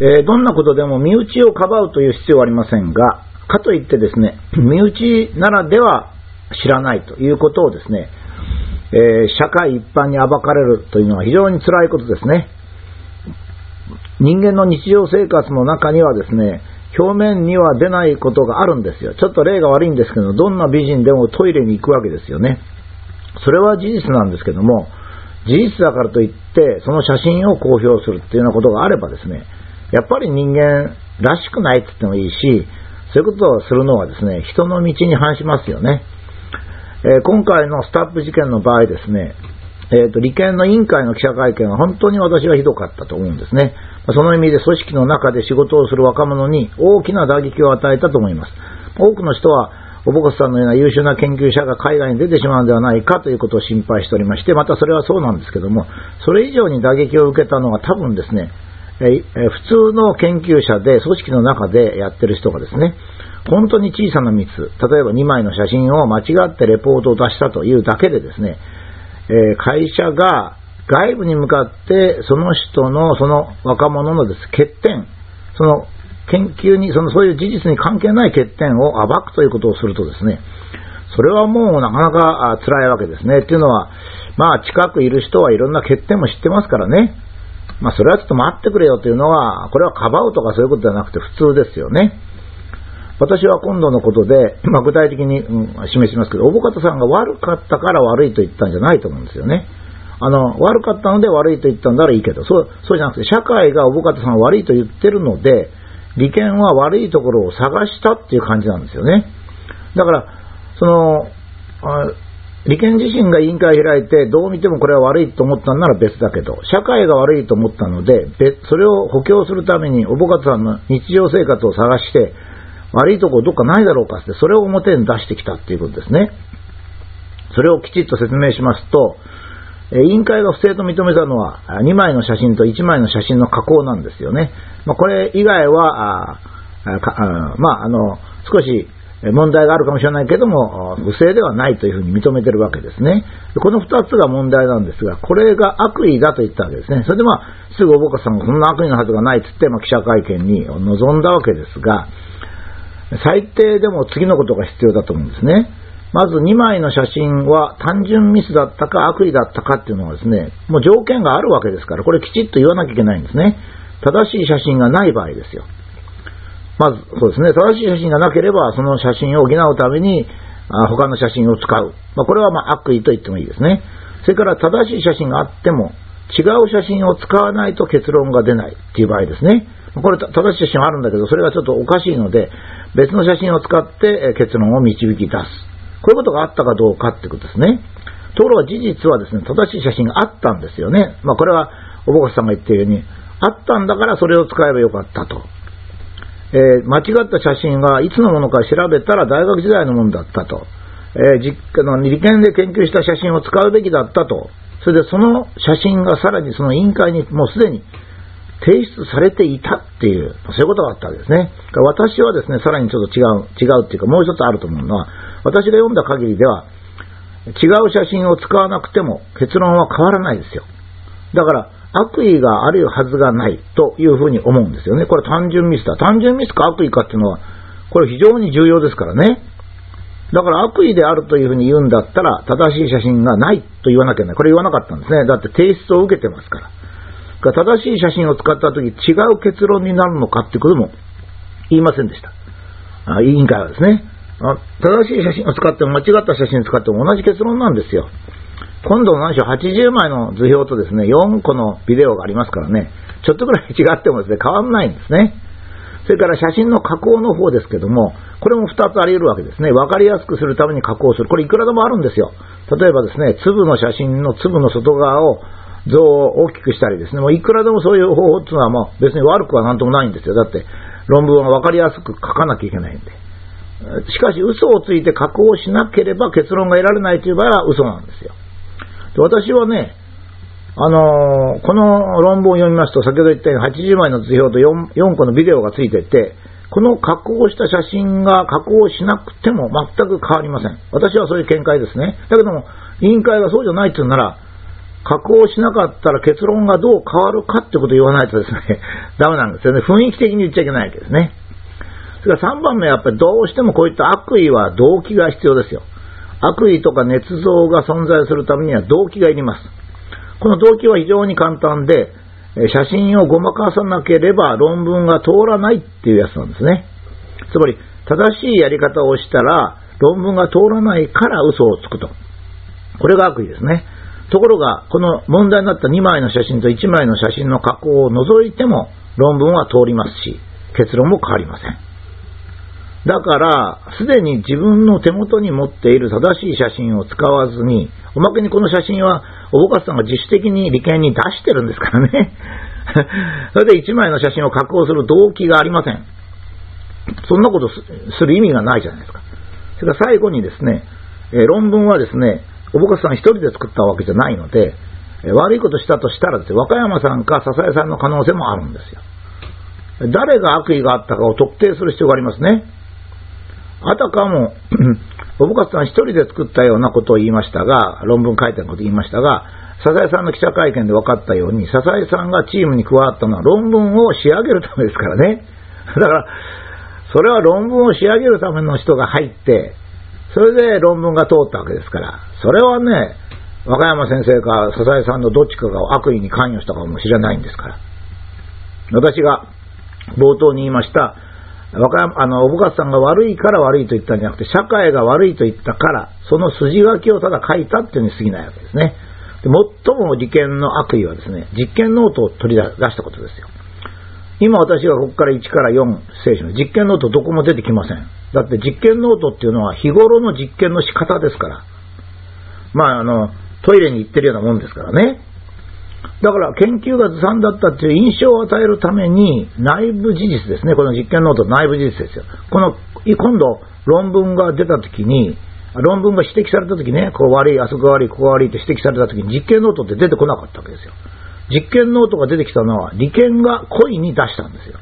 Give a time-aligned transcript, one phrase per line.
[0.00, 6.12] えー、どんなことでも身内をかばうという必要はありませんが、かといってですね、 身内ならでは
[6.62, 8.08] 知らないということをですね、
[8.92, 12.48] えー、社会一般に暴かれるというのは非常に辛いことですね。
[14.20, 16.62] 人間の日常生活の中にはですね、
[16.98, 19.14] 表面には出ないことがあるんですよ。
[19.14, 22.60] ちょっと例が悪いんですけど、どんな美人でもトイレに行くわけですよね。
[23.44, 24.88] それは事実なんですけども、
[25.46, 29.44] 事実だからといって、その写真を公表するっていうようなことがあればですね、
[29.92, 32.66] やっぱり人間らしくないって言ってもいいし、
[33.14, 36.02] そういうことをするのはですね、人の道に反しますよね。
[37.04, 39.34] えー、今回のスタップ事件の場合ですね、
[39.90, 43.74] えーと、利権の委員会の記者会見は本当に私はひどかったと思うんですね。
[44.12, 48.52] その意味で組織の中で仕事をする若者に大きな打撃を与えたと思います。
[48.98, 49.70] 多くの人は、
[50.06, 55.86] おぼこさんのような優秀な研究者が海外に出てしまうのではないかということを心配しておりまして、またそれはそうなんですけども、
[56.24, 58.50] それ以上に打撃を受けたのは多分ですね、
[58.98, 59.04] 普
[59.68, 62.94] 通の研究者で組織の中でやってる人がですね、
[63.48, 68.58] 本当に小さなミス、例えば2枚の写真を間違ってレポートを出したというだけでですね、
[69.58, 70.56] 会社が
[70.88, 75.06] 外部に向かってその人の、その若者のです欠点、
[75.56, 75.86] その
[76.30, 80.40] 研究に、そのそういう事実に関係ない欠点を暴くということをするとですね、
[81.14, 83.38] それはもうなかなか辛いわけですね。
[83.38, 83.90] っていうのは、
[84.36, 87.14] まあ近くいる人はいろんな欠点も知ってますからね。
[87.80, 92.18] まあそれはちょっと待ってくれよというのは、これはかばうとかそういうことではなくて普通ですよね。
[93.20, 99.66] 私は今度のことで、 まあ、具体的に、うん、示しますけど、おぼかたさんが悪かったから悪いと言ったんじゃないと思うんですよね。
[100.20, 105.70] あの、悪かったので悪いと言ったんならいいけど、そう、そうじゃなくて、社会がおぼかたさんを悪いと言ってるので、
[106.16, 109.26] 利権は悪いところを探したっていう感じなんですよね。
[109.94, 110.26] だから、
[110.78, 111.26] その、
[112.66, 118.26] 利権自身が委員会を開いて、どう見てもこれは悪いと思ったんなら別だけど、社会が悪いと思ったので、
[118.68, 122.34] それを補強するために、おぼかさんの日常生活を探して、
[122.92, 126.30] 悪いとこどっかないだろうかって、それを表に出してきたっていうことですね。
[127.54, 129.16] それをきちっと説明しますと、
[129.92, 134.50] 委員会が不正と認めたのは、2枚の写真と1枚の写真の加工なんですよね。
[134.84, 136.40] まあ、これ以外は、あ
[137.58, 138.18] まあ、あの、
[138.50, 138.88] 少し
[139.22, 143.24] 問題があるかもしれないけども、不正ではないというふうに認めてるわけですね。
[143.60, 147.02] この2つが問題なんですが、これが悪意だと言ったわけですね。
[147.04, 147.42] それでまあ、
[147.76, 152.06] すぐおぼかさんがこんな悪意のはずがないと言って、まあ、記者会見に臨んだわけですが、
[153.24, 155.70] 最低でも次のことが必要だと思うんですね。
[156.12, 163.58] まず2枚の写真は単純ミスだったか悪意だったかっていうのはですね、もう条件があるわけですから、これきちっと言わなきゃいけないんですね。
[164.00, 165.64] 正しい写真がない場合ですよ。
[166.78, 170.26] まず、そうですね、正しい写真がなければ、その写真を補うために、
[170.70, 171.92] あ他の写真を使う。
[172.14, 173.82] まあ、これはまあ悪意と言ってもいいですね。
[174.22, 175.92] それから正しい写真があっても、
[176.38, 179.66] 違う写真を使わないと結論が出ないっていう場合ですね。
[179.94, 182.50] これ正しい写真はあるんだけど、それがちょっとおかしいので、
[182.94, 185.68] 別の写真を使って結論を導き出す。
[186.02, 187.80] こういうことがあったかどうかってことですね。
[188.36, 191.16] ところが事実はですね、正しい写真があったんですよね。
[191.24, 191.70] まあこれは、
[192.06, 193.02] おぼかさんが言ってるように、
[193.40, 195.42] あったんだからそれを使えばよかったと。
[196.52, 200.66] えー、間違った写真がいつのものか調べたら大学時代のものだったと。
[201.14, 204.50] えー、実の利権で研究した写真を使うべきだったと。
[204.84, 207.82] それでその写真がさらにその委員会にもうすでに
[208.60, 211.50] 提出されていたっていう、そういうことがあったわけですね。
[211.74, 215.06] 私はですね、さらにちょっと違う、違うっていうか、もう一つあると思うのは、
[215.44, 216.64] 私が読んだ限りでは、
[217.46, 220.64] 違う写真を使わなくても結論は変わらないですよ。
[221.34, 225.06] だから、悪意があるはずがないというふうに思うんですよね。
[225.06, 225.96] これ単純ミスだ。
[225.96, 227.40] 単純ミスか悪意かっていうのは、
[227.90, 229.42] これ非常に重要ですからね。
[230.32, 234.36] だから悪意であるというふうに言うんだったら、正しい写真がないと言わなきゃいけない。
[234.36, 235.24] これ言わなかったんですね。
[235.24, 236.70] だって提出を受けてますから。
[237.40, 238.90] 正しい写真を使ったとき違
[239.32, 240.90] う結論になるのかってことも
[241.70, 242.32] 言いませんでした。
[243.06, 244.04] あ委員会はですね。
[244.82, 248.08] 正しい写真を使っても間違った写真を使っても同じ結論なんですよ。
[248.84, 252.90] 今度の何しろ80枚の図表とですね、4個のビデオがありますからね、
[253.24, 255.34] ちょっとぐらい違ってもですね、変わんないんですね。
[256.06, 259.72] それから写真の加工の方ですけども、これも2つあり得るわけですね。
[259.72, 261.28] わかりやすくするために加工する。
[261.28, 262.32] これいくらでもあるんですよ。
[262.70, 265.40] 例えばですね、粒の写真の粒の外側を
[265.86, 270.34] 像を大きくしたりですね、もういくらでもそういう方法っていうのはもう別に悪くはなんともないんですよ。
[270.34, 270.64] だって
[271.08, 273.10] 論文は分かりやすく書かなきゃいけないんで。
[274.10, 278.32] しかし嘘をついて加工しなければ結論が得られないという場合は嘘なんですよ。
[279.14, 279.94] で私はね、
[280.76, 286.36] あのー、この論文を読みますと、先ほど言ったように80枚の図表と 4, 4個のビデオがついてて、
[286.70, 290.78] この加工した写真が加工しなくても全く変わりません。
[290.92, 292.18] 私はそういう見解ですね。
[292.28, 292.64] だけども、
[293.00, 294.38] 委員会がそうじゃないっていうなら、
[295.04, 298.80] 加工しなかったら結論がどう変わるかってことを言わないとですね、
[299.18, 299.80] ダメなんですよね。
[299.80, 301.32] 雰囲気的に言っちゃいけないわけですね。
[302.22, 305.82] それから3番目はやっぱりどうしてもこういった悪意は動機が必要ですよ。
[306.40, 309.64] 悪意とか捏造が存在するためには動機がいります。
[310.40, 312.12] この動機は非常に簡単で、
[312.72, 316.84] 写真をごまかさなければ論文が通らないっていうやつなんですね。
[317.52, 317.76] つまり、
[318.06, 322.10] 正しいやり方をしたら論文が通らないから嘘をつくと。
[322.98, 323.84] これが悪意ですね。
[324.30, 330.38] ところが、この問題になった2枚の写真と1枚の写真の加工を除いても論文は通りますし、
[330.76, 331.87] 結論も変わりません。
[333.08, 342.36] だから、すでに自分の手元に持っている正しい写真を使わずに、おまけにこの写真は、おぼかさんが自主的に利権に出してるんですからね。
[343.56, 346.04] それで1枚の写真を加工する動機がありません。
[347.26, 347.70] そんなこと
[348.18, 349.20] する意味がないじゃないですか。
[349.80, 350.82] それから最後にですね、
[351.32, 352.42] え論文はですね、
[352.74, 354.74] おぼかさん一人で作ったわけじゃないので、
[355.24, 359.00] え悪いことしたとしたらですね、和歌山さんか笹江さんの可能性もあるんですよ。
[360.10, 362.64] 誰が悪意があったかを特定する必要がありますね。
[363.80, 364.54] あたかも、
[365.38, 369.44] おぼかつさん一人で作ったようなことを言いましたが、論文書いたことを言いましたが、
[369.84, 375.44] 笹井さんの記者会見で分かったように、笹井さんがチームに加わったのは論文を仕上げるためですからね。
[375.94, 376.26] だから、
[377.12, 379.74] それは論文を仕上げるための人が入って、
[380.34, 383.14] それで論文が通ったわけですから、それはね、
[383.66, 387.76] 若山先生か笹井さんのどっちかが悪意に関与したかもしれないんですから。
[388.92, 389.44] 私が
[390.16, 391.14] 冒頭に言いました、
[391.72, 398.94] あの、小保方さんが悪いから悪いと言ったんじゃなくて、社会が悪いと言ったから、その筋書きをただ書いたっていうに過ぎないわけですね。
[399.42, 399.50] で
[399.84, 403.48] 最も理研の悪意はですね、実験ノートを取り出したことですよ。
[404.40, 408.06] 今私がここから1から4聖書の実験ノートどこも出てきません。
[408.32, 411.64] だって実験ノートっていうのは日頃の実験の仕方ですから。
[412.72, 413.30] まああの、
[413.62, 415.20] トイレに行ってるようなもんですからね。
[416.22, 420.74] だから研究がずさんだったっていう印象を与えるために内部事実ですね。
[420.74, 422.24] この実験ノート内部事実ですよ。
[422.50, 425.36] この、今度論文が出た時に、
[425.74, 430.92] 論文が指摘された時ね、ここ悪い、あそこ悪い、ここ悪いって指摘された時に実験ノートって出てこなかったわけですよ。
[431.50, 434.78] 実験ノートが出てきたのは理研が故意に出したんですよ。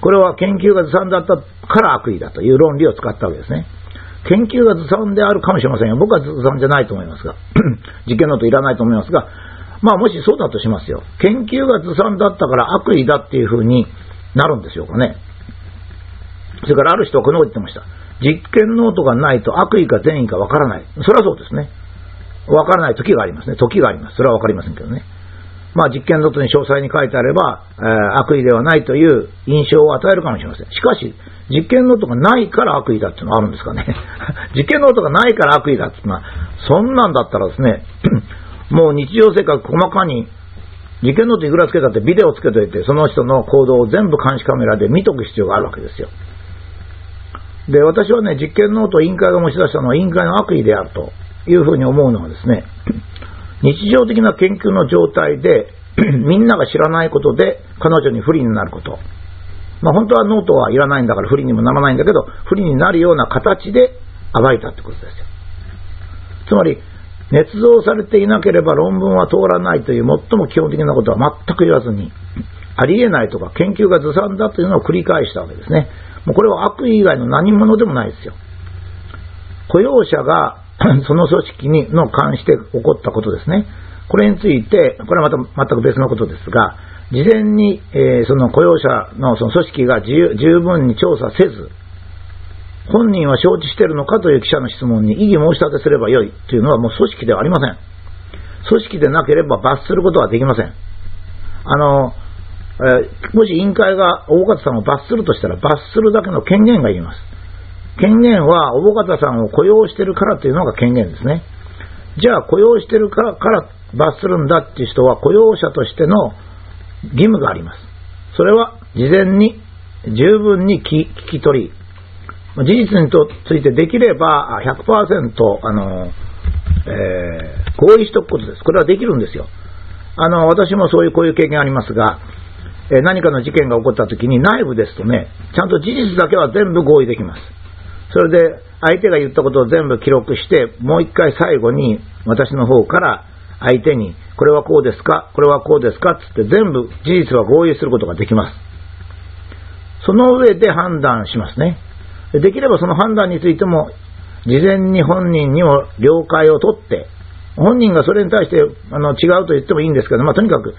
[0.00, 1.42] これは研究がずさんだったか
[1.80, 3.66] ら悪意だという論理を使ったわけですね。
[4.28, 5.96] 研究がずさんであるかもしれませんよ。
[5.96, 7.34] 僕はずさんじゃないと思いますが、
[8.06, 9.28] 実験ノートいらないと思いますが、
[9.82, 11.02] まあもしそうだとしますよ。
[11.20, 13.86] 研究がずさんだったから悪意だっていうふうに
[14.34, 15.16] なるんでしょうかね。
[16.62, 17.84] それからある人はこのこと言ってました。
[18.20, 20.84] 実験ノートがないと悪意か善意かわからない。
[21.02, 21.70] それはそうですね。
[22.46, 23.56] わからない時がありますね。
[23.56, 24.16] 時があります。
[24.16, 25.04] それはわかりませんけどね。
[25.74, 30.66] まあ実験ノートに詳細に書いてあれば、えー、悪意ではないという印象を与えるかもしれません。
[30.66, 31.14] しかし、
[31.48, 33.86] 実験ノートがないから悪意だっていうのはあるんですかね。
[34.54, 36.22] 実験ノートがないから悪意だっていうのは、
[36.66, 37.84] そんなんだったらですね、
[38.70, 40.26] もう日常生活細かに、
[41.02, 46.08] 実験ノートいくらつけたってビデオつけといて、その人の行動を全部監視カメラで見とく必要があるわけですよ。
[47.68, 51.12] で、私はね、実験ノート委員会が持ち出したのは委員会の悪意であると
[51.46, 52.64] いうふうに思うのはですね、
[53.62, 55.68] 日常的な研究の状態で、
[56.26, 58.98] みんなが知らないことで彼女に不利になること。
[59.82, 63.94] まあ本当はノートはいらないんだから不利にもならないんだけど、不利になるような形で
[64.34, 65.24] 暴いたってことですよ。
[66.48, 66.78] つまり、
[67.30, 72.10] 捏造されていなければ論文は通らないという最も基本的なことは全く言わずに、
[72.76, 75.88] ありえないとか研究がずさんだというのを繰り返したわけですね。
[76.26, 78.34] もうこれは悪意以外の何者でもないですよ。
[79.68, 80.64] 雇用者が
[81.06, 83.66] その組織にの関して起こったことですね。
[84.08, 86.76] これについて、これはまた全く別のことですが、
[87.12, 91.70] 事前に、えー、その雇用者のその組織が十分に調査せず、
[92.92, 97.78] 本人は承知しているのかという記者の質問に異議申し立てすればよいというのはもう組織ではありません。
[98.68, 100.72] 組織でなければ罰することはできません。
[101.64, 102.12] あの、
[102.80, 107.18] えー、もし委員会が大方さんを罰するとしたら罰するだけの権限がいります。
[107.98, 111.42] 権限は大方さんを雇用してるからというのが権限ですね。
[112.18, 116.32] じゃあ雇用してるからから罰するんだっていう人は雇用者としての
[117.12, 117.78] 義務があります。
[118.36, 119.60] それは事前に
[120.04, 121.72] 十分に聞き取り、
[122.64, 123.10] 事実に
[123.46, 128.62] ついてできれば100%あの、えー、合意しておくことです。
[128.64, 129.46] これはできるんですよ。
[130.16, 132.18] あの、私もそういうこういう経験ありますが、
[132.90, 137.40] えー、何かの事件が起こった時に内部ですとね、ちゃんと事実だけは全部合意できます。
[138.12, 143.24] それで相手が言ったことを全部記録して、もう一回最後に私の方から
[143.60, 148.56] 相手に、これはこうですか、これはこうですかつって全部事実は合意することができます。
[150.06, 151.78] その上で判断しますね。
[152.38, 153.90] できればその判断についても、
[154.46, 157.06] 事前に本人にも了解を取って、
[157.56, 158.56] 本人がそれに対して
[158.90, 160.74] あの違うと言ってもいいんですけど、まあ、とにかく、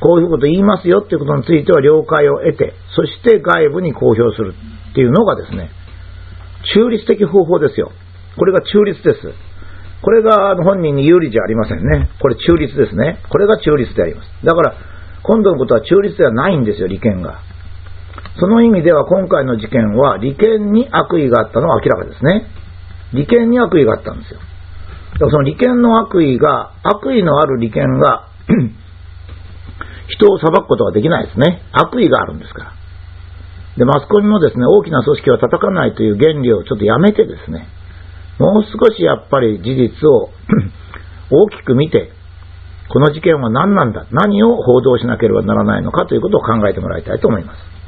[0.00, 4.54] こういうこと言いますよっていうことについては了解を得て、そして外部に公表する
[4.90, 5.70] っていうのがですね、
[6.74, 7.92] 中立的方法ですよ。
[8.36, 9.20] これが中立です。
[10.02, 12.08] これが本人に有利じゃありませんね。
[12.20, 13.20] これ中立ですね。
[13.28, 14.28] これが中立であります。
[14.42, 14.74] だから、
[15.22, 17.42] 今度のことは中立ではないんですよ、利権が。
[18.40, 22.46] その意味では今回の事件は利権に悪意があったのは明らかですね。
[23.12, 24.40] 利権に悪意があったんですよ。
[24.40, 28.28] だからその利権の悪意が、悪意のある利権が
[30.08, 31.62] 人を裁くことはできないですね。
[31.72, 32.72] 悪意があるんですから。
[33.76, 37.68] で、マスコミもですね、大きな組織は叩かないという原理をちょっとやめてですね、
[38.38, 40.30] もう少しやっぱり事実を
[41.30, 42.10] 大きく見て、
[42.88, 47.79] この事件は何なんだ、何を報道しなければならないのかということを考えてもらいたいと思います。